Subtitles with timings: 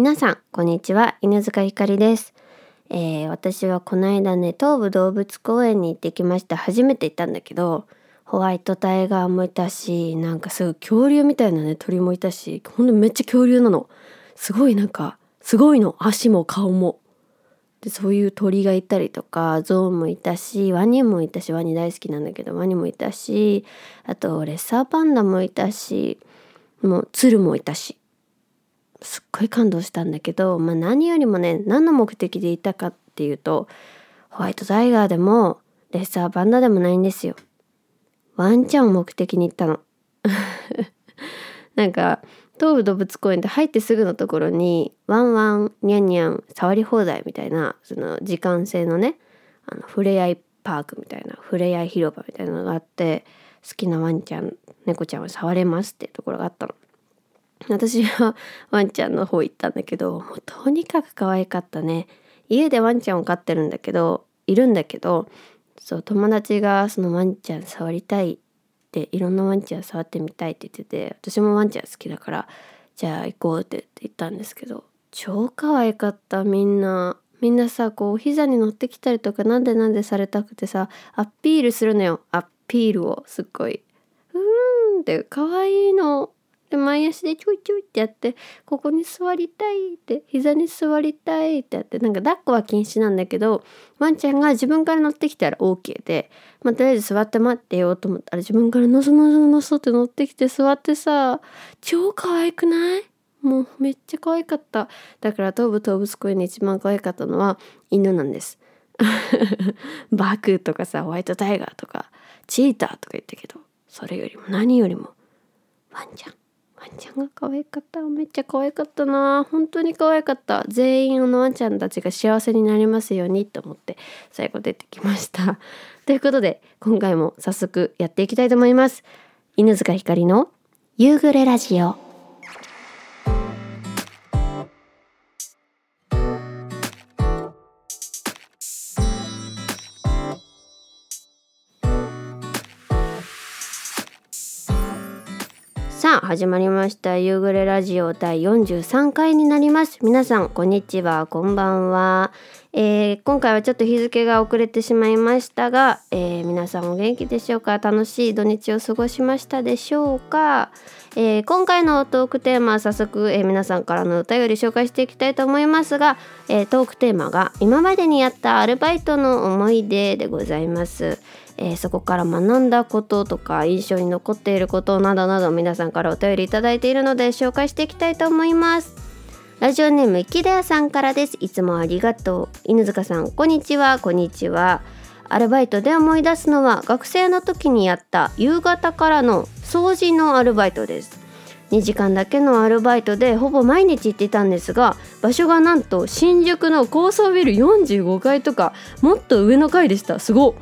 [0.00, 1.16] 皆さんこんにちは。
[1.22, 2.32] 犬塚ひかりです、
[2.88, 7.88] えー私はこの間ね東武動物公園に行ってきました初めて行ったんだけど
[8.24, 13.88] ホワイトタイガーもいたしなんかすごい恐竜みたいなね鳥もいたしほんとめっちゃ恐竜なの。
[14.36, 15.96] すごいなんかすごいの。
[15.98, 17.00] 足も顔も。
[17.80, 23.64] でそういう鳥がいたりとかゾウもいたしワニもいたしワニ大好きなんだけどワニもいたし
[24.04, 26.20] あとレッサーパンダもいたし
[26.82, 27.97] もう鶴もいたし。
[29.00, 33.68] すっごい感動したんだけど、まあ、何よりもね何の目的でいたかっていうと
[34.30, 35.60] ホワイトタイガーでも
[35.90, 37.34] レッサーパンダでもないんですよ。
[38.36, 39.80] ワンちゃんを目的に行ったの。
[41.74, 42.20] なんか
[42.58, 49.18] 東武動物公園で入ってすぐのところにワンワンニャンニャン触り放題みたいなその時間制のね
[49.66, 53.24] あの触れ合いパークみたいな触れ合い広場みたいなのがあって
[53.66, 56.74] 好きなワンちゃん猫ちゃんは触れますっていうところがあったの。
[57.68, 58.36] 私は
[58.70, 62.06] ワンちゃんの方行ったんだけどもうとにかく可愛かったね。
[62.48, 65.28] 家でワンちゃんを飼ってるんだけどいるんだけど
[65.78, 68.38] そう友達がそのワンちゃん触りたいっ
[68.90, 72.48] ていろんなワンちゃん触ってみたいって言ってて私もワンちゃん好きだから
[72.96, 77.18] じゃあ行こうって言ったんですけど超可愛かったみんな。
[77.40, 82.20] みんなさこうお膝に乗ってきたりとかなんでなんでされたくてさアピールするのよ。
[82.32, 83.80] アピールをすっごい。
[84.34, 86.30] うーんって可愛いの。
[86.70, 93.64] で前足でちょいちょいってやってここに座りたいって膝に座りたいってやってなんか抱っこは禁止なんだけど
[93.98, 96.30] ワンちゃんが自分から乗ってきたら OK で、
[96.62, 101.40] まあ、とりあえず座って待ってよと思ったら自分からのそのそのそって乗ってきて座ってさ
[101.80, 103.02] 超可愛くない？
[103.40, 104.88] もうめっちゃ可愛かった。
[105.20, 107.58] だから東武動物公園で一番可愛かったのは
[107.88, 108.58] 犬なんです。
[110.10, 112.10] バクとかさホワイトタイガーとか
[112.48, 115.10] チーターとか言ったけどそれよりも何よりも
[115.92, 116.34] ワンちゃん。
[116.80, 118.00] ワンちゃんが可愛かった。
[118.00, 119.46] めっちゃ可愛かったな。
[119.50, 120.64] 本当に可愛かった。
[120.68, 123.96] 全員あのワンちゃんたちが幸せになりますようにと思って
[124.30, 125.58] 最後出てきました。
[126.06, 129.02] ということで今回も早速やっていきたいと思います。
[129.56, 130.50] 犬塚ひかりの
[130.96, 132.07] 夕暮れラジオ。
[146.38, 147.18] 始まりました。
[147.18, 149.98] 夕暮れラジオ第43回になります。
[150.02, 151.26] 皆さんこんにちは。
[151.26, 152.30] こんばんは、
[152.72, 157.78] えー今回はちょっと日付が遅れてしまいましたが、えー皆さんお元気でしょうか？
[157.78, 160.70] 楽しい土日を過ごしましたでしょうか、
[161.16, 166.18] えー今回のトークテーマは早速、えー皆さんからのお便り紹介していきたいと思いますが、
[166.48, 171.20] えートークテーマが今までにやったアルバイトの思い出でございます。
[171.58, 178.96] えーそこから学んだこととか印象に残っていることなどなど皆さんからお便りいただいているので紹介していきたいと思います。
[179.60, 181.36] ラジオネーム池田さんからです。
[181.40, 182.58] いつもありがとう。
[182.64, 183.98] 犬塚さんこんにちは。
[183.98, 184.82] こんにちは。
[185.28, 191.18] アルバイトで思い出すのは学生の時にやった夕方からの掃除のアルバイトです。
[191.70, 200.18] 2時間だけのアルバイトでほぼ毎日行ってたんですが場所がなんと新宿の高層ビル45階とかもっと上の階でした。
[200.18, 200.54] すごっ。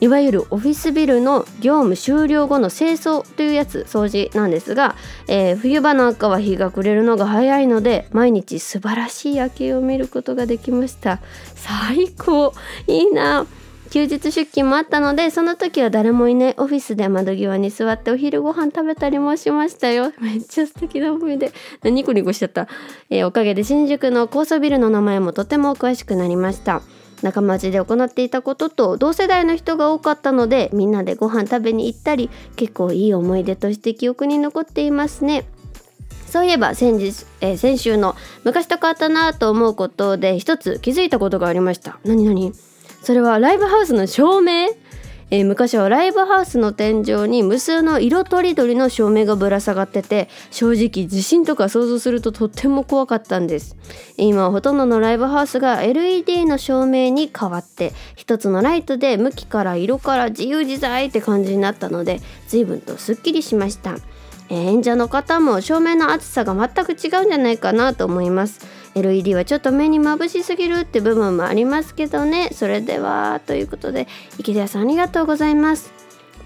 [0.00, 4.96] いわゆるオフィスビルの業務終了後の清掃というやつ掃除なんですが、
[5.28, 11.20] えー冬場なんかは日が暮れるのが早いので毎日素晴らしい夜景を見ることができました。
[11.54, 12.54] 最高。
[12.86, 13.46] いいな。
[13.90, 20.12] 休日出勤もあったのでその時は誰もいないオフィスで窓際に座ってお昼ご飯食べたりもしましたよ。
[20.20, 21.52] めっちゃ素敵な思い出。
[21.84, 22.68] ニコニコしちゃった、
[23.10, 26.82] えーおかげで新宿の高層ビルの名前もとても詳しくなりました。
[27.22, 35.44] 仲間内で行っていたことと同世代の人が多かったのでみんなでご飯食べに行ったり結構いい思い出として記憶に残っていますね。
[36.26, 38.14] そういえば先日、えー先週の
[38.44, 41.98] 昔と変わったなと思うことで一つ気づいたことがありました。
[42.04, 42.52] 何何？
[43.02, 44.68] それはライブハウスの照明？
[45.32, 53.76] えー昔はライブハウスの天井に無数の色とりどりの照明がぶら下がってて正直地震とか想像するととっても怖かったんです。
[54.16, 63.98] 今はほとんどのライブハウスが LED の照明に変わって一つのライトで向きから色から自由自在って感じになったので随分とすっきりしました。
[64.50, 68.60] 演者の方も照明の厚さが全く違うんじゃないかなと思います。
[68.94, 72.50] LED はちょっと目に眩しすぎるって部分もありますけどね。
[72.52, 74.08] それではということで
[74.38, 75.92] 池田さんありがとうございます。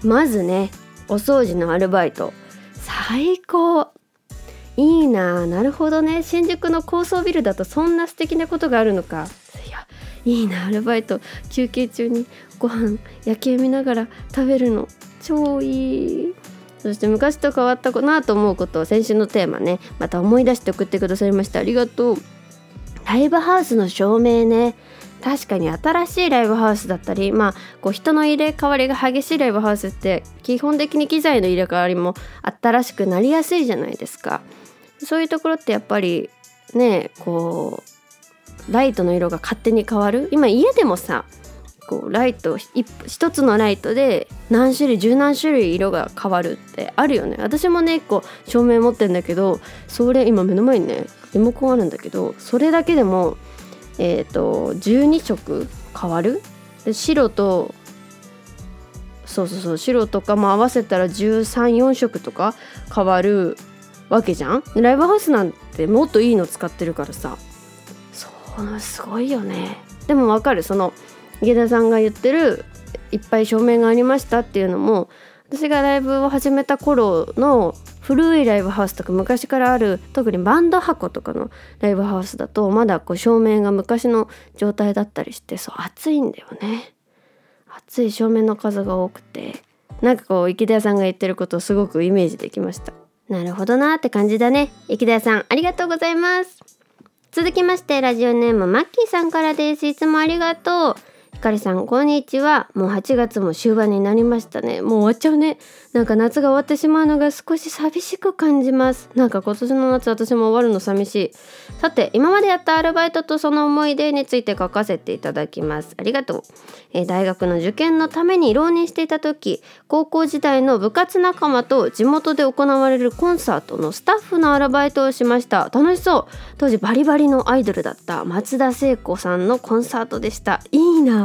[0.03, 0.69] まずね
[1.07, 2.31] お掃除のアルバイト。
[2.73, 3.89] 最高。
[4.77, 6.21] いいなあなるほどね。
[6.21, 9.27] 新宿の高層ビルだとそんな素敵なことがあるのか。
[9.67, 9.87] いや
[10.25, 11.19] いいなアルバイト。
[11.49, 12.27] 休憩中に
[12.59, 14.87] ご飯夜景見ながら食べるの。
[15.23, 16.35] 超いい。
[16.85, 21.57] そして昔と変わったかなと思うことを先週のテーマねまた思い出して送ってくださいました。
[21.57, 22.17] ありがとう。
[23.07, 24.75] ライブハウスの照明ね。
[25.23, 32.13] 確かに新しいライブハウスだったりまあこう人の入れ替わりが激しいライブハウスって基本的に機材の入れ替わりも
[32.61, 34.41] 新しくなりやすいじゃないですか。
[34.99, 36.29] そういうところってやっぱり
[36.75, 37.83] ねこ
[38.69, 40.29] うライトの色が勝手に変わる。
[40.31, 41.25] 今家でもさ
[41.87, 47.37] こうライト一つのライトで何種類十何種類色が変わるってあるよね。
[47.39, 53.37] 私もねこう照明持ってんだけどそれ今目の前にねリモコンあるんだけどそれだけでも
[53.97, 55.67] えーと、12色
[55.97, 56.41] 変わる？
[56.83, 57.73] で白と
[59.25, 62.55] そうそうそう白とかも合わせたら134色とか
[62.93, 63.55] 変わる
[64.09, 64.63] わけじゃん？
[64.75, 67.37] ライブハウスなんてもっといいの使ってるからさ。
[68.11, 68.27] そ
[68.61, 69.77] うすごいよね。
[70.07, 70.61] でもわかる？
[70.61, 70.91] その
[71.41, 72.65] 池田さんが言ってる
[73.11, 75.09] いっぱい照明がありましたっていうのも
[75.49, 84.27] 私がライブを始めた頃の古いライブハウスとか昔からある特にバンド箱とかのライブハウスだとまだこう照明が昔の
[84.57, 86.93] 状態だったりしてそう暑いんだよね。
[87.77, 89.61] 暑い照明の数が多くて
[90.01, 92.93] なんかこう池田さんが言ってることをすごくイメージできました。
[93.29, 94.71] なるほどなって感じだね。
[94.87, 96.59] 池田さんありがとうございます。
[97.31, 99.85] 続きましてラジオネームマッキーさんからです。
[99.85, 101.14] いつもありがとう。
[101.35, 102.69] ひかりさんこんにちは。
[102.75, 104.81] もう8月も終盤になりましたね。
[104.81, 105.59] もう終わっちゃうね。
[105.91, 109.09] なんか夏が終わってしまうのが少し寂しく感じます。
[109.15, 111.31] なんか今年の夏私も終わるの寂しい。
[111.81, 115.93] さて今までやったアルバイトとその思い出について書かせていただきます。
[115.97, 116.43] ありがとう、
[116.93, 125.69] えー、大学の受験のために浪人していた時高校時代の部活仲間と地元で行われるコンサートのスタッフのアルバイトをしました。
[125.73, 126.35] 楽しそう。
[126.57, 130.61] 当時バリバリのアイドルだった松田聖子さんのコンサートでした。
[130.71, 131.24] いいな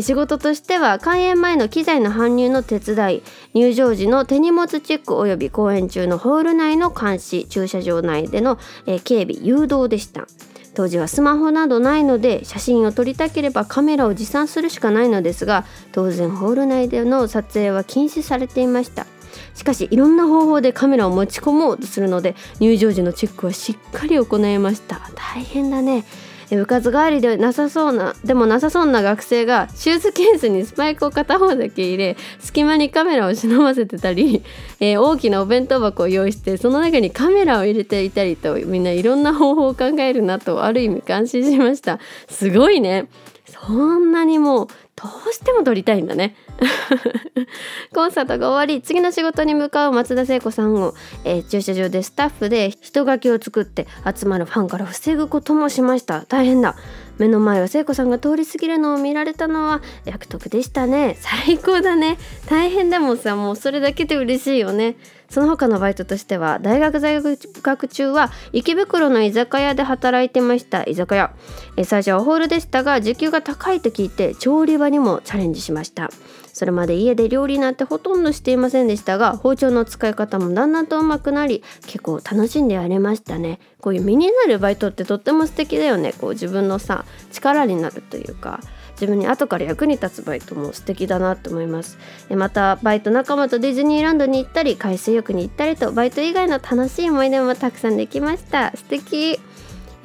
[0.00, 3.22] 仕事としては開演前の機材の搬入の手伝い
[3.54, 8.58] 入場時の手荷物チェックおよび公演中のホール内の監視駐車場内での
[9.04, 10.26] 警備誘導でした。
[10.74, 19.06] 当時はスマホなどないので写真を撮りたければカメラを持参するしかないのですが当然ホール内での撮影は禁止されていました。
[19.54, 25.00] しかしいろんな方法でカメラを持ち込もうとするので入場時のチェックはしっかり行いました。
[25.14, 26.04] 大変だね。
[26.50, 34.42] 部活帰りでなさそうなでもなさそうな学生がシューズケースにスパイクを片方だけ入れ隙間にカメラを忍ばせてたり、
[34.78, 41.98] えー、大きなお弁当箱を用意してその中にカメラを入れていたりとみんないろんな方法を考えるなとある意味感心しました。
[42.28, 43.08] すごいね。
[43.46, 44.66] そんなにもう
[44.96, 46.36] どうしても撮りたいんだね。
[47.94, 50.94] コンサートが終わり次の仕事に向かう松田聖子さんを、
[51.24, 56.22] えー、駐車場でスタッフで人書きを作って集まるファンから防ぐこともしました。
[56.22, 56.76] 大変だ。
[57.18, 61.16] 目の前を聖子さんが通り過ぎるのを見られたのは約得でしたね。
[61.20, 62.18] 最高だね。
[62.48, 63.36] 大変でもさ。
[63.36, 64.96] もうそれだけで嬉しいよね。
[65.30, 70.84] その他のバイトとしては大学在学中は池袋の居酒屋で働いてました。
[70.84, 71.32] 居酒屋。
[71.84, 76.10] 最初はホールでしたが時給が高いと聞いて調理場にもチャレンジしました。
[76.56, 83.60] それまで家で料理なんてほとんどしていませんでしたが包丁の使い方もだんだんと上手くなり結構楽しんでやれましたね。
[83.82, 86.14] こういう身になるバイトってとっても素敵だよね。
[86.14, 88.60] こう自分のさ力になるというか
[88.92, 91.98] 自分に後から役に立つバイトも素敵だなと思います。
[92.30, 98.72] またバイト仲間とディズニーランドに行ったり海水浴に行ったりとバイト以外の楽しい思い出もたくさんできました。
[98.74, 99.38] 素敵。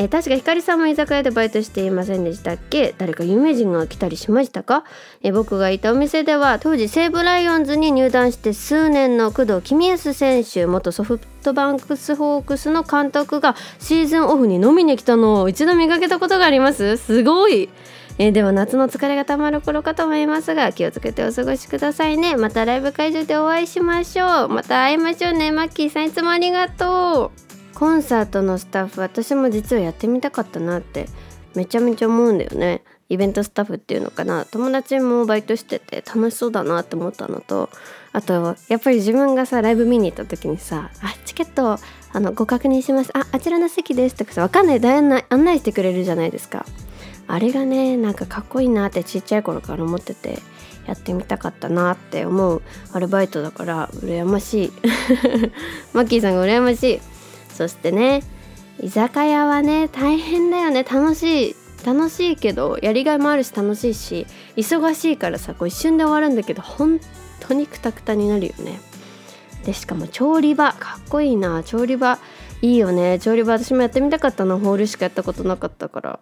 [0.03, 2.95] え確かひかりさんも居酒屋でバイトしていませんでしたっけ？
[2.97, 4.83] 誰か有名人が来たりしましたか？
[5.21, 16.97] え僕がいたお店では当時西武ライオンズに入団して数年の工藤公康選手元ソフトバンクスホークスの監督がシーズンオフに飲みに来たのを一度見かけたことがあります。
[16.97, 17.69] すごい。
[18.17, 22.37] えー、では夏の疲れがたまる頃かと思いますが気をつけてお過ごしくださいね。
[22.37, 24.49] またライブ会場でお会いしましょう。
[24.49, 25.51] また会いましょうね。
[25.51, 27.50] マッキーさんいつもありがとう。
[27.81, 31.07] コンサートのスタッフ私も実はやってみたかったなって
[31.55, 32.83] めちゃめちゃ思うんだよね。
[33.09, 34.45] イベントスタッフっていうのかな。
[34.45, 37.71] 友達もバイトしてて楽しそうだなって思ったのと
[38.13, 41.79] あとやっぱり自分がさライブ見に行った時にさ「あチケット
[42.13, 43.09] あのご確認します。
[43.17, 44.79] ああちらの席です」とかさ分かんない。
[44.79, 46.67] で案内案内してくれるじゃないですか。
[47.25, 50.37] あれがねなんかかっこいいなってちっちゃい頃から思ってて
[50.85, 52.61] やってみたかったなって思う
[52.93, 54.71] アルバイトだから羨ましい。
[55.93, 57.10] マッキーさんが羨ましい。
[57.51, 58.23] そしてね
[58.81, 60.83] 居酒屋はね大変だよね。
[60.83, 61.55] 楽しい。
[61.85, 66.99] 楽しいけどやりがいもあるし楽しいし忙しいからさこう一瞬で終わるんだけど本
[67.39, 68.79] 当にクタクタになるよね。
[69.65, 70.73] でしかも調理場。
[70.73, 71.63] かっこいいな。
[71.63, 72.19] 調理場
[72.61, 73.19] いいよね。
[73.19, 74.57] 調理場私もやってみたかったな。
[74.57, 76.19] ホールしかやったことなかったから。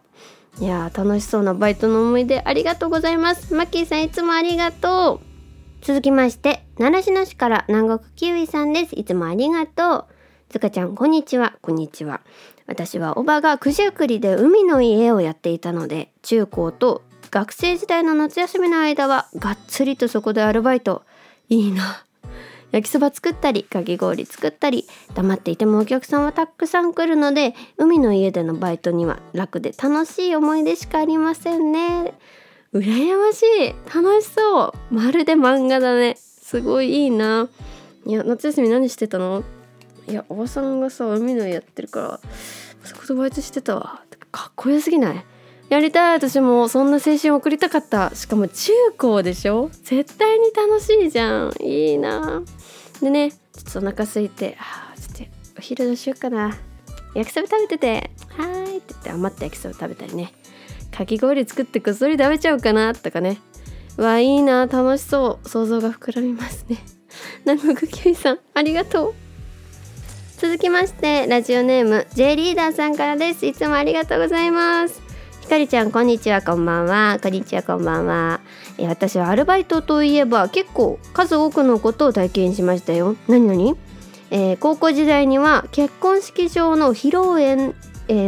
[0.60, 2.42] いや楽しそうなバイトの思い出。
[2.44, 3.54] ありがとうございます。
[3.54, 5.86] マッキーさんいつもありがとう。
[5.86, 8.96] 続きまして習志野市から南国キウイさんです。
[8.96, 10.19] いつもありがとう。
[10.50, 11.54] つかちゃんこんにちは。
[11.62, 12.22] こんにちは。
[12.66, 21.04] 私はおばが九十九里で海の家をやっていたので中高と学生時代の夏休みの間はがっつりとそこでアルバイト。
[21.50, 22.04] いいな。
[22.72, 32.16] 焼きそば作ったりかき氷作ったり黙っていてもお客さんはたくさん来るので海の家でのバイトには楽で楽しい思い出しかありませんね。
[32.74, 33.76] 羨ましい。
[33.96, 34.74] 楽しそう。
[34.90, 36.16] まるで漫画だね。
[36.18, 37.50] すごいいいな。
[38.08, 39.44] いや夏休み何してたの？
[40.10, 42.20] いやおばさんがさ海の家やってるから
[42.84, 44.04] そこでバイトしてたわ。
[44.32, 45.26] かっこよすぎない？
[45.70, 46.14] やりたい。
[46.16, 48.14] 私もそんな青春送りたかった。
[48.16, 49.70] しかも中高でしょ？
[49.84, 51.54] 絶対に楽しいじゃん。
[51.62, 52.42] いいな。
[53.02, 53.38] でねちょ
[53.70, 56.58] っとお腹空いてあちょっとお昼どうしようかな。
[57.16, 60.32] 焼きそば食べてて「はーい」って言って余った焼きそば食べたりね。
[60.92, 63.40] かき氷作ってこっそり食べちゃおうかなとかね。
[63.98, 64.66] わいいな。
[64.68, 65.50] 楽しそう。
[65.50, 66.78] 想像が膨らみますね。
[67.46, 69.14] 南国キウイさんありがとう。
[70.40, 73.46] 続きましてラジオネーム J リーダーさんからです。
[73.46, 75.02] いつもありがとうございます。
[75.42, 77.20] ひかりちゃんこんにちはこんばんは。
[77.22, 78.40] こんにちはこんばんは。
[78.78, 83.18] え私はアルバイトといえば結構数多くのことを体験しましたよ。
[83.28, 83.76] 何何？
[84.32, 87.76] えー、高校時代には結婚式場の披露宴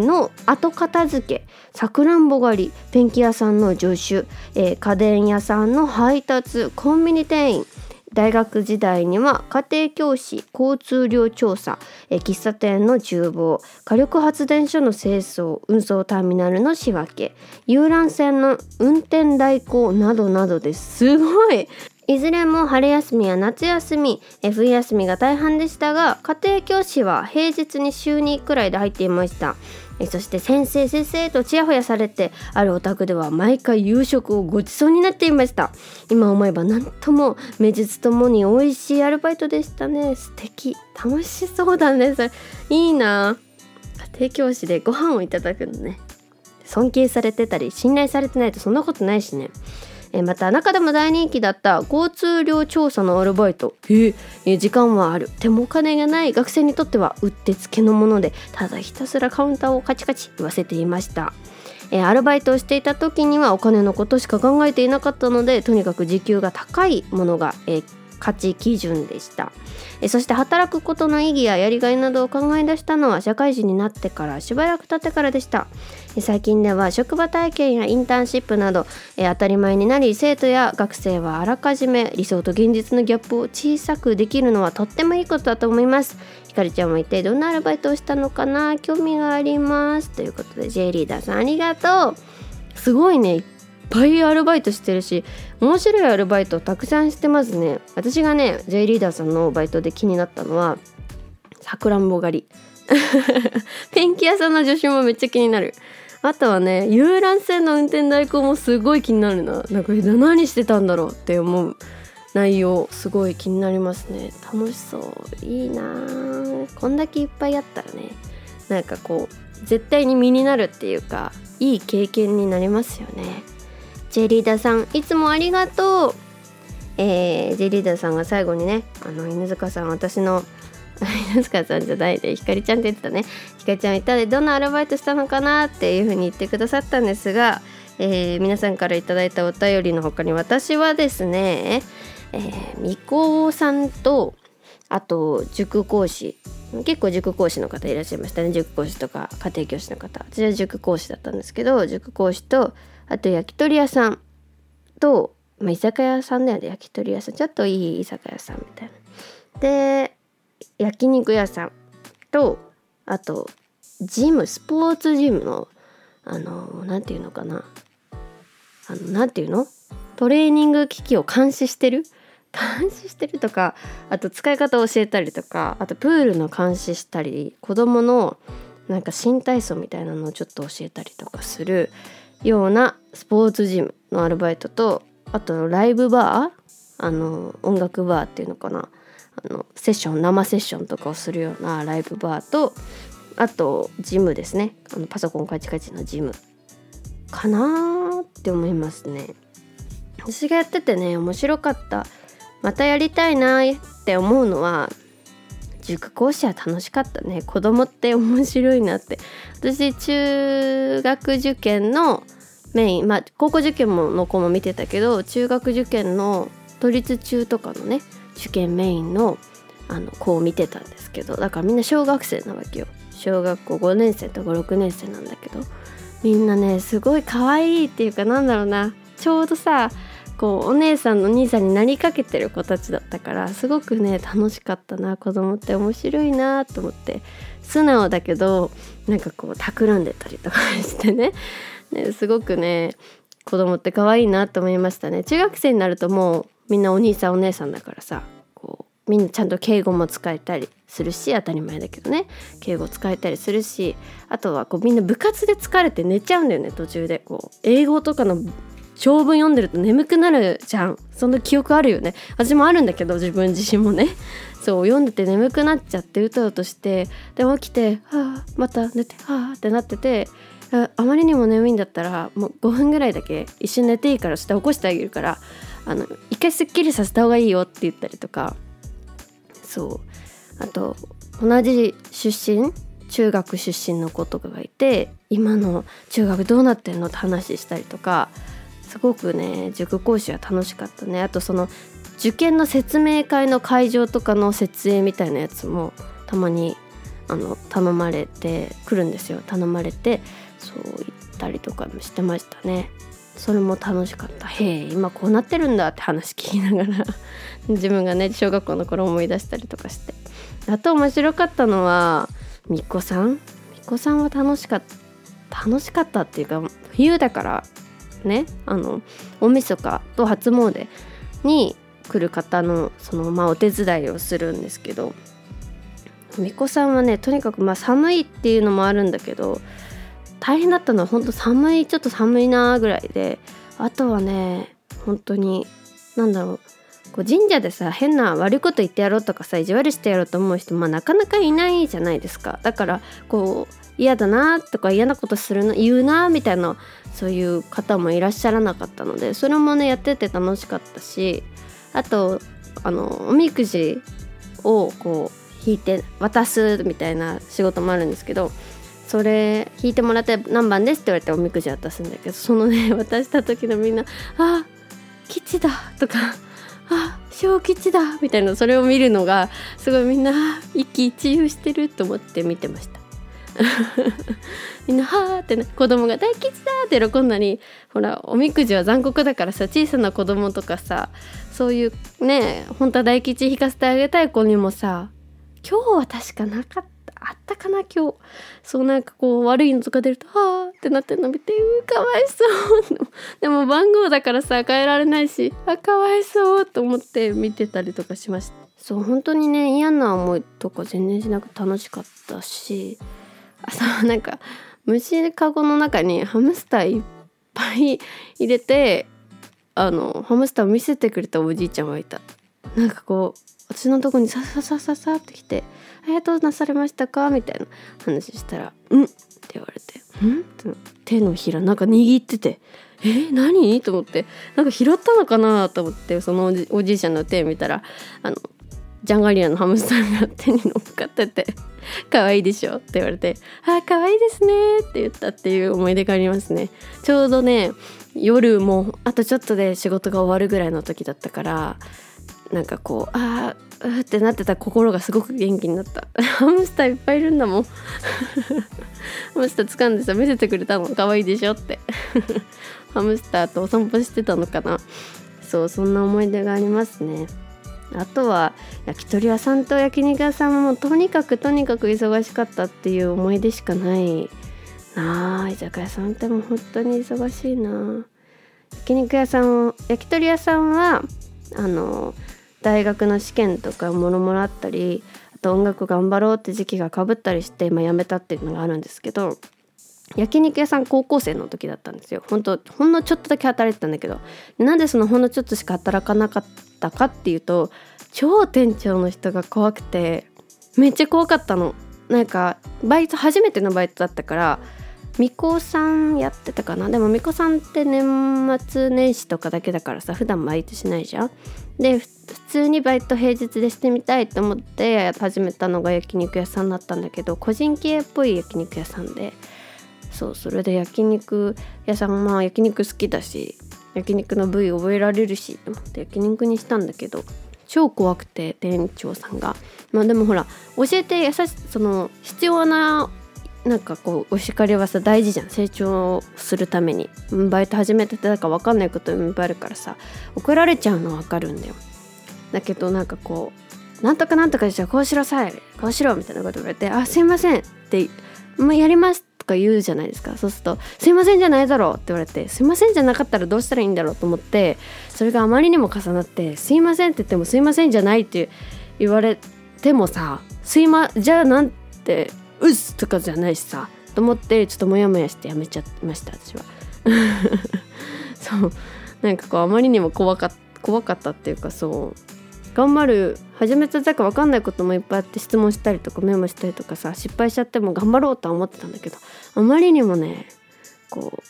[0.02, 4.28] の後片付けさくらんぼ狩りペンキ屋さんの助手、
[4.60, 7.66] えー、家電屋さんの配達コンビニ店員
[8.14, 17.36] 大学時代には家庭教師交通量調査え喫茶店の厨房火力発電所の清掃運送ターミナルの仕分け
[17.68, 21.18] 遊覧船の運転代行などなどです。
[21.18, 21.68] ごい。
[22.08, 29.56] いずれも春休みや夏休み冬休みが大半でしたが家庭教師は平日に週2くらいで入っていました。
[30.02, 35.72] えそして先生先生とちやほやされてあるお宅では毎回夕食をごちそうになっていました。
[36.10, 40.16] 今思えば何とも名実ともに美味しいアルバイトでしたね。
[40.16, 40.76] 素敵。
[40.96, 42.16] 楽しそうだね。
[42.16, 42.32] それ。
[42.70, 43.38] いいな。
[44.18, 46.00] 家庭教師でご飯をいただくのね。
[46.66, 49.52] 尊敬されてたり信頼されてないとそんなことないしね。
[50.14, 53.76] えまた中でも大人気だった交通量調査のアルバイト。
[54.46, 55.30] え、時間はある。
[55.40, 61.34] でもお金がない学生にとってはうってつけのものでただひたすらカウンターをカチカチ言わせていました。
[61.92, 67.82] えアルバイトをしていた時にはお金のことしか考えていなかったのでとにかく時給が高いものが、え
[68.22, 69.52] 価値基準でした。
[70.00, 75.68] えそして働くことの意義ややりがいなどを考え出したのは社会人になってからしばらく経ってからでした。
[76.20, 78.86] 最近では職場体験やインターンシップなど
[79.18, 86.18] え当たり前になり生徒や学生はあらかじめ理想と現実のギャップを小さくできるのはとってもいいことだと思います。
[86.48, 88.78] ひかりちゃんも一体どんなアルバイトをしたのかな？
[88.78, 90.10] 興味があります。
[90.10, 92.16] ということで J リーダーさんありがとう。
[92.76, 93.44] すごいねいっ
[93.92, 95.24] ぱいアルバイトしてるし
[95.60, 97.80] 面白いアルバイトたくさんしてますね。
[97.96, 100.78] 私がね J リーダーさんのバイトで気になったのは
[101.60, 102.48] さくらんぼ狩り。
[103.92, 105.74] ペンキ屋さんの助手もめっちゃ気になる。
[106.24, 109.64] あとはね遊覧船の運転代行もすごい気になるな。
[109.70, 111.76] なんか何してたんだろうって思う。
[112.34, 114.32] 内容すごい気になりますね。
[114.54, 115.46] 楽しそう。
[115.46, 115.84] いいな。
[116.76, 118.12] こんだけいっぱいあったらね。
[118.70, 123.44] なんかこう絶対に身になるっていうかいい経験になりますよね。
[124.12, 126.16] ジェリーダさんいつもありがとう。
[126.98, 130.44] えー、ジェリーダさんが最後にねあの犬塚さん私の
[131.34, 133.24] 犬塚さんじゃないでひかりちゃんって言ってたね。
[133.58, 137.62] ひかりちゃん一体どんなアルバイトしたのかなっていうふうに言ってくださったんですが、
[138.00, 141.82] えー、皆さんから頂いたお便りの他に私はですね、
[142.34, 144.36] えー、みこさんと
[144.90, 146.38] あと塾講師。
[146.86, 148.52] 結構塾講師の方いらっしゃいましたね。
[148.52, 150.26] 塾講師とか家庭教師の方。
[150.30, 152.74] 私は塾講師だったんですけど塾講師と
[153.12, 154.20] あと焼き鳥屋さん
[155.00, 156.70] と、まあ、居酒屋さんだよね。
[156.70, 157.36] 焼き鳥屋さん。
[157.36, 159.60] ちょっといい居酒屋さんみたいな。
[159.60, 160.16] で
[160.78, 161.72] 焼肉屋さん
[162.32, 162.58] と
[163.06, 163.50] あと
[164.00, 165.68] ジムスポーツジムの
[166.24, 167.66] あの何て言うのかな。
[168.88, 169.68] あの何て言うの？
[170.16, 172.04] トレーニング機器を監視してる？
[172.80, 173.76] 監視してるとか
[174.10, 178.38] あと使い方を教えたりとかあとプールの監視したり子供の
[178.90, 181.92] なんか新体操みたいなのをちょっと教えたりとかする。
[182.44, 188.90] ようなスポーツジムのアルバイトとあとライブバーあの音楽バーっていうのかな。
[189.44, 192.74] あのセッション生セッションとかをするようなライブバーと
[193.38, 194.76] あとジムですね。
[194.94, 196.34] あのパソコンカチカチのジム。
[197.32, 199.36] かなって思いますね。
[200.18, 202.06] 私がやっててね面白かった。
[202.62, 204.90] またやりたいなって思うのは
[205.82, 207.42] 塾講師は楽しかったね。
[207.42, 209.20] 子供って面白いなって。
[209.60, 212.24] 私中学受験の
[212.74, 218.02] メインまあ高校受験もの子も見てたけど中学受験の都立中とかのね
[218.38, 219.38] 受験メインの
[219.90, 222.88] あの子を見てたんですけどだからみんな小学生なわけよ。
[223.12, 225.60] 小学校5年生とか6年生なんだけど。
[226.24, 228.94] みんなねすごい可愛いっていうかなんだろうな。
[229.18, 229.90] ちょうどさ
[230.38, 237.22] こうお姉さんの兄さんになりかけてる子たちだったからすごくね楽しかったな子供って面白いなと思って。
[237.72, 238.70] 素直だけど
[239.08, 241.32] なんかこう企んでたりとかしてね。
[241.92, 242.96] ねすごくね
[243.46, 245.24] 子供って可愛いなと思いましたね。
[245.24, 248.24] 中学生になるともうみんなお兄さんお姉さんだからさ
[248.54, 252.28] こうみんなちゃんと敬語も使えたりするし当たり前だけどね。
[252.60, 253.96] 敬語使えたりするし
[254.28, 257.20] あとはこうみんな部活で疲れて寝ちゃうんだよね途中で。
[257.20, 258.38] こう英語とかの
[259.02, 260.98] 長文読んでると眠くなるじゃん。
[261.12, 262.14] その記憶あるよね。
[262.38, 264.10] 私もあるんだけど自分自身もね。
[264.62, 267.08] そう読んでて眠くなっちゃってうとうとして。
[267.34, 270.30] でも起きて「はあまた寝てはあ」ってなってて。
[270.96, 275.38] あまりにも眠いんだったらもう5分ぐらいだけ一緒に寝ていいからして起こしてあげるから。
[275.84, 278.56] あの一回すっきりさせた方がいいよって言ったりとか。
[279.64, 280.00] そ
[280.60, 280.64] う。
[280.64, 280.96] あと
[281.42, 282.72] 同じ出身
[283.10, 288.30] 中学出身の子とかがいて今の中学どうなってんのって話したりとか。
[288.92, 291.22] すごくね塾講師は楽しかったね。
[291.22, 291.70] あとその
[292.20, 295.94] 受験の説明会の会場とかの設営みたいなやつも
[296.28, 296.76] たまに
[297.30, 299.42] あの頼まれてくるんですよ。
[299.48, 300.20] 頼まれて
[300.60, 302.90] そう言ったりとかもしてましたね。
[303.38, 304.46] それも楽しかった。
[304.48, 307.06] へえ今こうなってるんだって話 聞きながら
[307.70, 310.14] 自分がね小学校の頃思い出したりとかして。
[310.68, 312.28] あと面白かったのは
[312.68, 313.30] みっこさん。
[313.30, 313.40] みっ
[313.86, 314.82] こさんは楽しかっ
[315.50, 317.64] た楽しかったっていうか冬だから
[318.26, 318.46] ね。
[318.66, 319.02] あの
[319.40, 320.88] 大晦日と初詣
[321.44, 321.76] に
[322.08, 325.14] 来る方のそのまあお手伝いをするんですけど
[326.38, 329.62] みこさんはねとにかくまあ寒いっていうのもあるんだけど
[330.40, 333.40] 大変だったのは本当寒いちょっと寒いなぐらいで
[333.78, 334.76] あとはね
[335.06, 335.68] 本当に
[336.16, 336.60] 何だろう
[337.12, 342.60] こう神社でさ変な悪いこと言ってやろうとかさ意地悪してやろうと思う人まあなかなかいないじゃないですか。
[342.64, 346.78] だからこう嫌だなとか嫌なことするの言うなみたいな
[347.14, 351.44] そういう方もいらっしゃらなかったのでそれもねやってて楽しかったし
[351.94, 352.40] あと
[352.84, 354.02] あのおみくじ
[354.64, 358.52] をこう引いて渡すみたいな仕事もあるんですけど
[359.08, 364.06] それ引いてもらって何番ですって言われておみくじ渡すんだけどそのね渡した時のみんな
[364.38, 364.66] 「あ
[365.28, 365.70] 吉だ」
[366.00, 366.18] とか
[366.90, 373.01] 「あ小吉だ」みたいなそれを見るのがすごいみんな一喜一憂してると思って見てました。
[374.88, 377.60] みんな「はあ」ってね子供が「大吉だ!」って喜んだり
[377.94, 381.10] ほらおみくじは残酷だからさ小さな子供とかさ
[381.52, 385.10] そういうね本当は大吉引かせてあげたい子にもさ
[385.68, 388.16] 今日は確かなかったあったかな今日
[388.64, 392.44] そうなんかこう悪いのとか出るとはあってなってるの見てうかわいそ
[392.96, 393.08] う
[393.42, 402.98] でも番号だからさ変えられないしあかわいそうと思って見てたりとかしましたそう本当にね嫌な思いとか全然しなく楽しかったし
[403.70, 404.40] そうなんか
[404.86, 407.04] 虫かごの中にハムスターいっ
[407.54, 408.00] ぱい
[408.40, 409.06] 入れて
[409.76, 412.22] あのハムスターを見せてくれたおじいちゃんがいた
[412.76, 415.64] なんかこう私のとこにさささささって来て
[416.04, 417.68] 「ありがとうなされましたか?」みたいな
[418.06, 419.14] 話したら「うん」って
[419.54, 420.70] 言われて「うん?」って
[421.06, 422.60] 手のひらなんか握ってて
[423.04, 425.70] 「え何?」と思ってなんか拾ったのかな？
[425.70, 427.82] と思ってそのおじいちゃんの手見たら
[428.24, 428.36] あの
[429.04, 431.48] ジャンガリアのハムスターが手に乗っかってて
[432.12, 433.36] 「可愛いでしょ」って言われて
[433.66, 436.70] 「あ可愛いですね」って言ったっていう思い出がありますね。
[437.04, 437.72] ちょうどね
[438.14, 441.78] 夜もあとちょっとで仕事が終わるぐらいの時だったから
[442.52, 446.08] なんかこうあーうってなってた心がすごく元気になった。
[446.22, 447.64] ハムスターいっぱいいるんだもん。
[449.34, 450.88] ハムスター掴んでさ見せてくれたの。
[450.90, 451.80] 可愛いでしょって。
[452.94, 454.80] ハムスターとお散歩してたのかな。
[455.42, 457.26] そうそんな思い出がありますね。
[457.96, 458.54] あとは
[458.86, 464.30] 焼き鳥屋さんと焼肉屋さんもとにかくとにかく忙しかったっていう思い出しかない。
[464.96, 468.06] なあ居酒屋さんってもう本当に忙しいな。
[468.80, 471.04] 焼肉屋さんを焼き鳥屋さんは
[471.56, 472.14] あの
[472.62, 475.04] 大学の試験とかもろもろあったり
[475.36, 479.38] あと音楽頑張ろうって時期がかぶったりして今辞めたっていうのがあるんですけど
[480.16, 482.24] 焼肉屋さん高校生の時だったんですよ。
[482.30, 484.20] 本当ほんのちょっとだけ働いてたんだけど
[484.58, 486.46] なんでそのほんのちょっとしか働かなかっ
[486.80, 487.72] たかっていうと
[488.12, 490.28] 超店長の人が怖くて
[490.78, 491.76] めっちゃ怖かったの。
[492.10, 494.60] なんかバイト初めてのバイトだったから
[495.18, 496.90] みこさんやってたかな。
[496.90, 501.32] でもみこさんって年末年始とかだけだからさ普段バイトしないじゃん。
[501.80, 502.08] で普
[502.48, 509.34] 通にバイト平日でしてみたいと思って始めたのが焼肉屋さんだったんだけど個人系っぽい焼肉屋さんで
[510.12, 513.58] そうそれで焼肉屋さんまあ焼肉好きだし
[513.94, 517.24] 焼肉の部位覚えられるしと思って焼肉にしたんだけど
[517.68, 519.56] 超怖くて店長さんが。
[519.94, 520.46] まあでもほら
[520.76, 523.10] 教えて優しその必要な
[523.64, 525.50] なんかこうお叱りはさ大事じゃん。
[525.50, 527.10] 成長するために。
[527.50, 529.96] バイト始めててだから分かんないこといっぱいあるからさ
[530.36, 531.76] 怒られちゃうの分かるんだよ。
[532.52, 533.54] だけどなんかこ
[534.02, 538.10] うなんとかなんとかじゃこうしろさいこうしろみたいなこと言われて「あすいません」って
[538.58, 540.38] 「もうやります」とか言うじゃないですか。
[540.38, 544.78] そうすると「すいませんじゃないだろ」って言われて「すいませんじゃなかったらどうしたらいいんだろう」と思って
[545.10, 548.50] それがあまりにも重なって「すいません」って言っても「すいませんじゃない」って
[549.00, 549.40] 言われ
[549.82, 551.72] てもさ「すいまじゃあなん
[552.04, 556.64] てうっす」とかじゃないしさと思ってちょっとモヤモヤしてやめちゃいました私は。
[558.40, 558.72] そう。
[559.24, 560.52] なんかこうあまりにも怖か
[560.82, 562.31] 怖かったっていうかそう。
[562.74, 563.38] 頑張る。
[563.62, 569.18] 始めただか分かんないこともいっぱいあって質問したりとかメモしたりとかさ失敗しちゃっても頑張ろうとは思ってたんだけど
[569.54, 570.48] あまりにもね
[571.12, 571.44] こう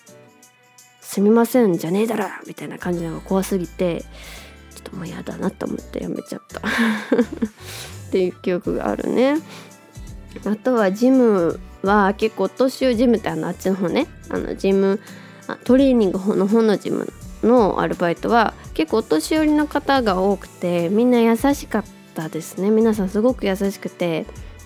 [0.99, 4.07] 「すみませんじゃねえだろ」みたいな感じのが怖すぎてちょ
[4.79, 6.59] っともう嫌だなと思ってやめちゃった。
[8.09, 9.37] っていう記憶があるね。
[10.45, 14.07] あとはジムは結構年をジムってあのあっちの方ね。
[14.27, 14.99] あのジム
[15.47, 17.07] あトレーニングの方のジム
[17.43, 22.69] のアルバイトは結構お年寄りの方が多くてみんな優しかったですね。
[22.69, 24.25] 皆さんすごく優しくて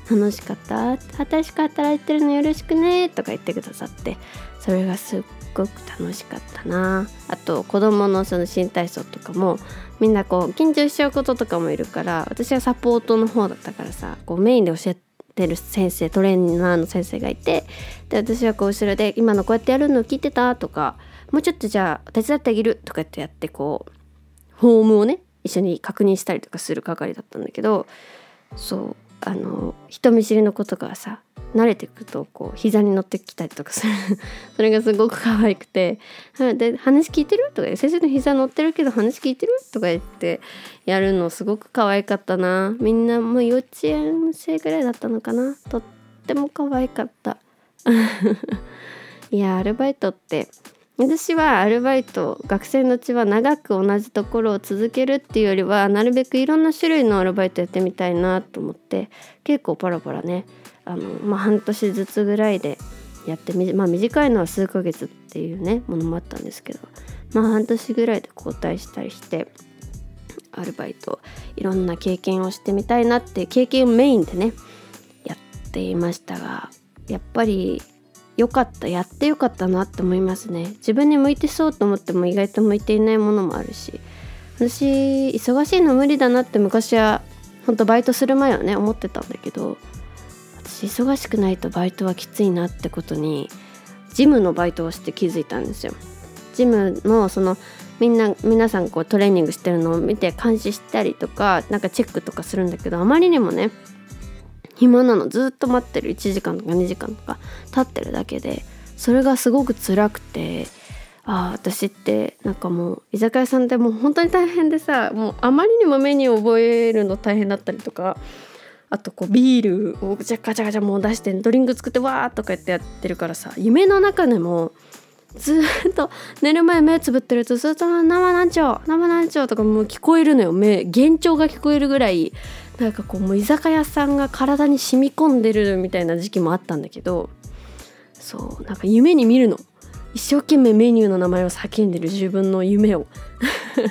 [0.09, 0.97] 楽しかった。
[1.25, 3.09] 新しく働いてるのよろしくね。
[3.09, 4.17] とか言ってくださって。
[4.59, 7.07] それがすっごく楽しかったな。
[7.27, 9.57] あと子供のその新体操とかも
[9.99, 14.97] みんなこう緊張しちゃうこととかもいるから私はサポートの方だったからさこうメインで教え
[15.35, 17.63] てる先生トレーナーの先生がいて
[18.09, 20.97] で私はこう後ろで「今のこうやってやるの聞いてた?」とか
[21.35, 23.91] もうちょっとじゃあ手伝ってあげるとかってやってこう
[24.55, 27.87] フォームをね一緒に確認したりとかする係だったんだけど
[28.55, 31.19] そうあの人見知りの子とかはさ
[31.53, 33.91] 慣れてくとこう膝に乗ってきたりとかする
[34.55, 35.99] それがすごく可愛くて
[36.39, 40.39] 「で話聞いてる?」とか「先生の膝乗ってるけど話聞いてる?」とか言って
[40.85, 45.81] やるのすごく可愛かったなみんなもう幼稚園生ぐらいだったのかなとっ
[46.25, 47.39] ても可愛かった
[49.31, 50.47] いやアルバイトって
[50.97, 59.09] 私はアルバイト学生のうちは長く同じところを続けるっていうよりはなるべくいろんな種類のアルバイトやってみたいなと思って
[59.43, 60.45] 結構パラパラね
[60.85, 62.77] あの、まあ、半年ずつぐらいで
[63.27, 66.79] やってみ、まあ、短いのは数ヶ月っていうねものもあったんですけど、
[67.33, 69.47] まあ、半年ぐらいで交代したりして
[70.53, 71.19] アルバイト
[71.57, 74.53] いろんな経験をしてみたいなって経験をメインでね
[75.25, 76.69] やっていましたが
[77.09, 77.81] やっぱり
[78.37, 80.65] 良かったやってよかったなって思いますね。
[80.77, 83.99] 自分に向いてそうと思っても意外と向いていないものもあるし。
[84.57, 87.21] 私忙しいの無理だなって昔は
[87.65, 89.77] 本当バイトする前はね思ってたんだけど
[90.63, 93.49] 私忙しくないとバイトはきついなってことに
[94.13, 95.93] ジムのバイトをして気づいたんですよ。
[96.53, 97.57] ジムのその
[97.99, 103.71] みんな皆さんこうトレーニングしてるのを見て監視したりとかなんかチェックとかするんだけどあまりにもね
[104.75, 105.27] 暇なの。
[105.27, 106.11] ずっと待ってる。
[106.11, 107.37] 1時間とか2時間とか
[107.71, 108.63] 経ってるだけで
[108.97, 110.67] それがすごく辛くて
[111.25, 118.17] ああ私ってなんかもう居酒屋さんでもう本当に大変でさもうあまりにもメニュー覚えるの大変だったりとか
[118.89, 124.71] あとこうビールをガチャガチャガチャもう出してドリンク作ってわーとかやってやってるからさ夢の中でも
[125.35, 126.09] ずっと
[126.41, 130.53] 寝る前目つぶってるとずっと生なんちょ生なんちょとかもう聞こえるのよ。
[130.53, 132.31] 目幻聴が聞こえるぐらい
[132.79, 137.29] なんかこうもう居酒屋さんが体に染み込んでるみたいな時期もあったんだけど
[138.13, 139.57] そうなんか夢に見るの。
[140.15, 143.05] 一生懸命メニューの名前を叫んでる自分の夢を。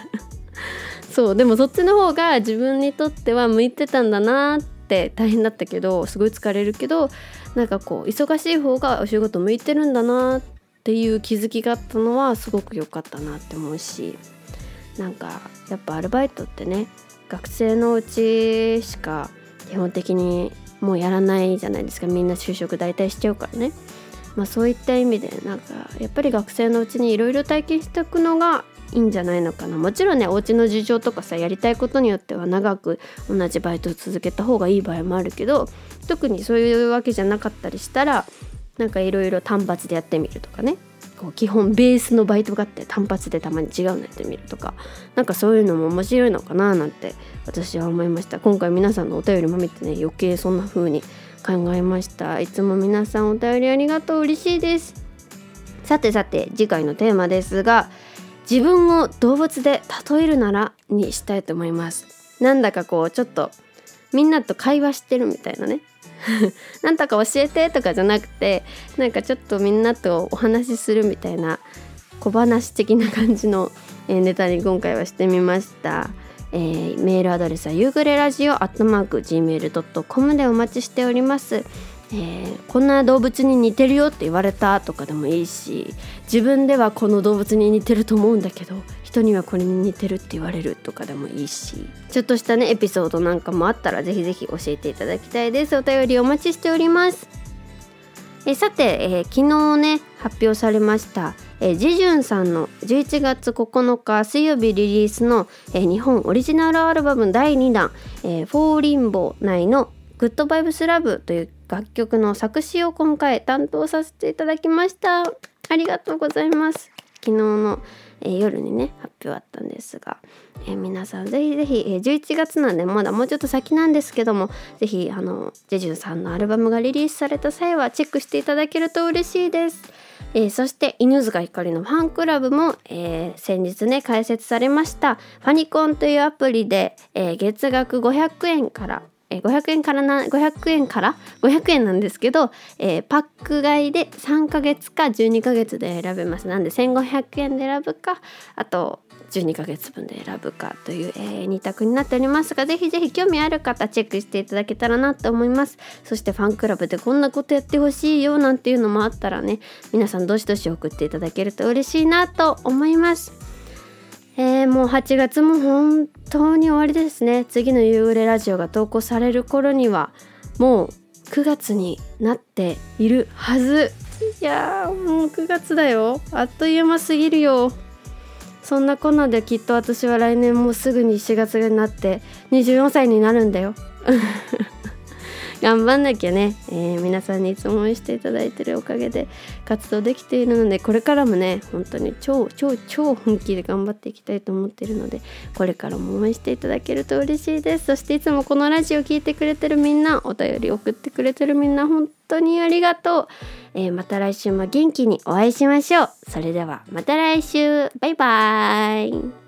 [1.12, 7.08] そうでもそっちの方が自分にとっては向いてたんだなって大変だったけどすごい疲れるけど
[7.54, 10.42] なんかこう忙しい方がお仕事向いてるんだなっ
[10.82, 14.18] ていう気づきがあったのはすごく良かったなって思うし
[14.98, 16.88] なんかやっぱアルバイトってね
[17.34, 19.28] 学生のうちしか
[19.68, 22.06] 基本的にもうやらないじゃないですか。
[22.06, 23.72] みんな就職大体しちゃうからね、
[24.36, 29.76] まあ、そういった意味でなんかやっぱり学生のうちにいろいろ体験しておくのがいいんじゃないのかな。
[29.76, 35.68] もちろんねお家の事情とかさやりたいことによっては長く同じバイトを続けた方がいい場合もあるけど
[36.06, 38.26] 特にそういうわけじゃなかったりしたら
[38.78, 40.76] なんかいろいろ単発でやってみるとかね。
[41.24, 44.74] こう基本ベースのバイトがあって単発でたまに違うのやってみるとか
[45.14, 47.14] なんかそういうのも面白いのかななんて
[47.46, 48.38] 私は思いました。
[48.40, 51.02] 今回皆さんのお便りも見てね余計そんな風に
[51.44, 52.40] 考えました。
[52.40, 54.20] いつも皆さんお便りありがとう。
[54.20, 54.94] 嬉しいです。
[55.84, 57.88] さてさて次回のテーマですが
[58.50, 62.06] 自分を動物で例えるならにしたいと思います。
[62.42, 63.50] なんだかこうちょっと
[64.12, 65.80] みんなと会話してるみたいなね。
[66.82, 68.62] なんとか教えてとかじゃなくて
[68.96, 71.58] なんかちょっとみんなとお話しするみたいな
[72.20, 73.70] 小話的な感じの
[74.08, 76.10] ネタに今回はしてみました。
[76.52, 81.56] えー、メールアドレスは夕暮れラジオアットマーク Gmail.com でお待ちしております。
[81.56, 81.64] え
[82.12, 88.76] えー、こんな動物に似てるよって言われたとかでもいいし自分ではこの動物に似てると思うんだけど
[89.14, 91.76] 人にはこれに似てるって言われるとかでもいいし
[92.10, 95.76] ちょっとしたねエピソードなんかもあったらぜひぜひ教えていただきたいです。
[95.76, 97.28] お便りお待ちしております。
[98.46, 107.90] えさて、えー、昨日ね発表されましたえ、ジジュンさんの11月9日水曜日リリースの、え、日本オリジナルアルバム第2弾
[108.22, 115.22] 「えー、フォーリンボー」内の「グッドバイブスラブという楽曲の作詞を今回担当させていただきました。
[115.22, 116.90] ありがとうございます。
[117.24, 117.78] 昨日の、
[118.24, 120.16] えー、夜にね発表あったんですが、
[120.66, 129.92] えー、皆さんぜひぜひ、えー、11月なんでまだもうちょっと先なんですけどもぜひあのジェジュンさんのアルバムがリリースされた際はチェックしていただけると嬉しいです。
[130.32, 146.48] えー、そして犬塚ひかりのファンクラブも、えー、先日ね開設されましたファニコンというアプリで、えー、月額500円からえ500円からな500円から500円なんですけど、えー、パック買いで3ヶ月か12ヶ月で選べます。
[146.48, 148.20] なんで1500円で選ぶか
[148.54, 155.78] あと12ヶ月分で選ぶかという、えー、2択になっておりますがぜひぜひ興味ある方チェックしていただけたらなと思います。
[156.04, 159.60] そしてファンクラブでこんなことやってほしいよなんていうのもあったらね
[159.92, 163.43] 皆さんどしどし送っていただけると嬉しいなと思います。
[164.36, 167.44] えー、もう8月も本当に終わりですね。
[167.44, 170.10] 次の夕暮れラジオが投稿される頃には
[170.58, 170.88] もう
[171.30, 173.92] 9月になっているはず。
[174.40, 176.20] いやもう9月だよ。
[176.32, 177.72] あっという間すぎるよ。
[178.62, 183.74] そんなこんなできっと私は来年もうすぐに4月になって24歳になるんだよ。
[185.64, 189.28] 頑張んなきゃね、えー、皆さんにいつも応援していただいてるおかげで
[189.64, 195.22] 活動できているのでこれからもね本当に超超超本気で頑張っていきたいと思っているので
[195.56, 197.86] これからも応援していただけると嬉しいです。
[197.86, 203.28] そしていつもこのラジオ聴いてくれてるみんなお便り送ってくれてるみんな本当にありがとう、
[203.72, 206.10] えー、また来週も元気にお会いしましょう。
[206.28, 207.90] それではまた来週。
[208.00, 209.43] バイバーイ。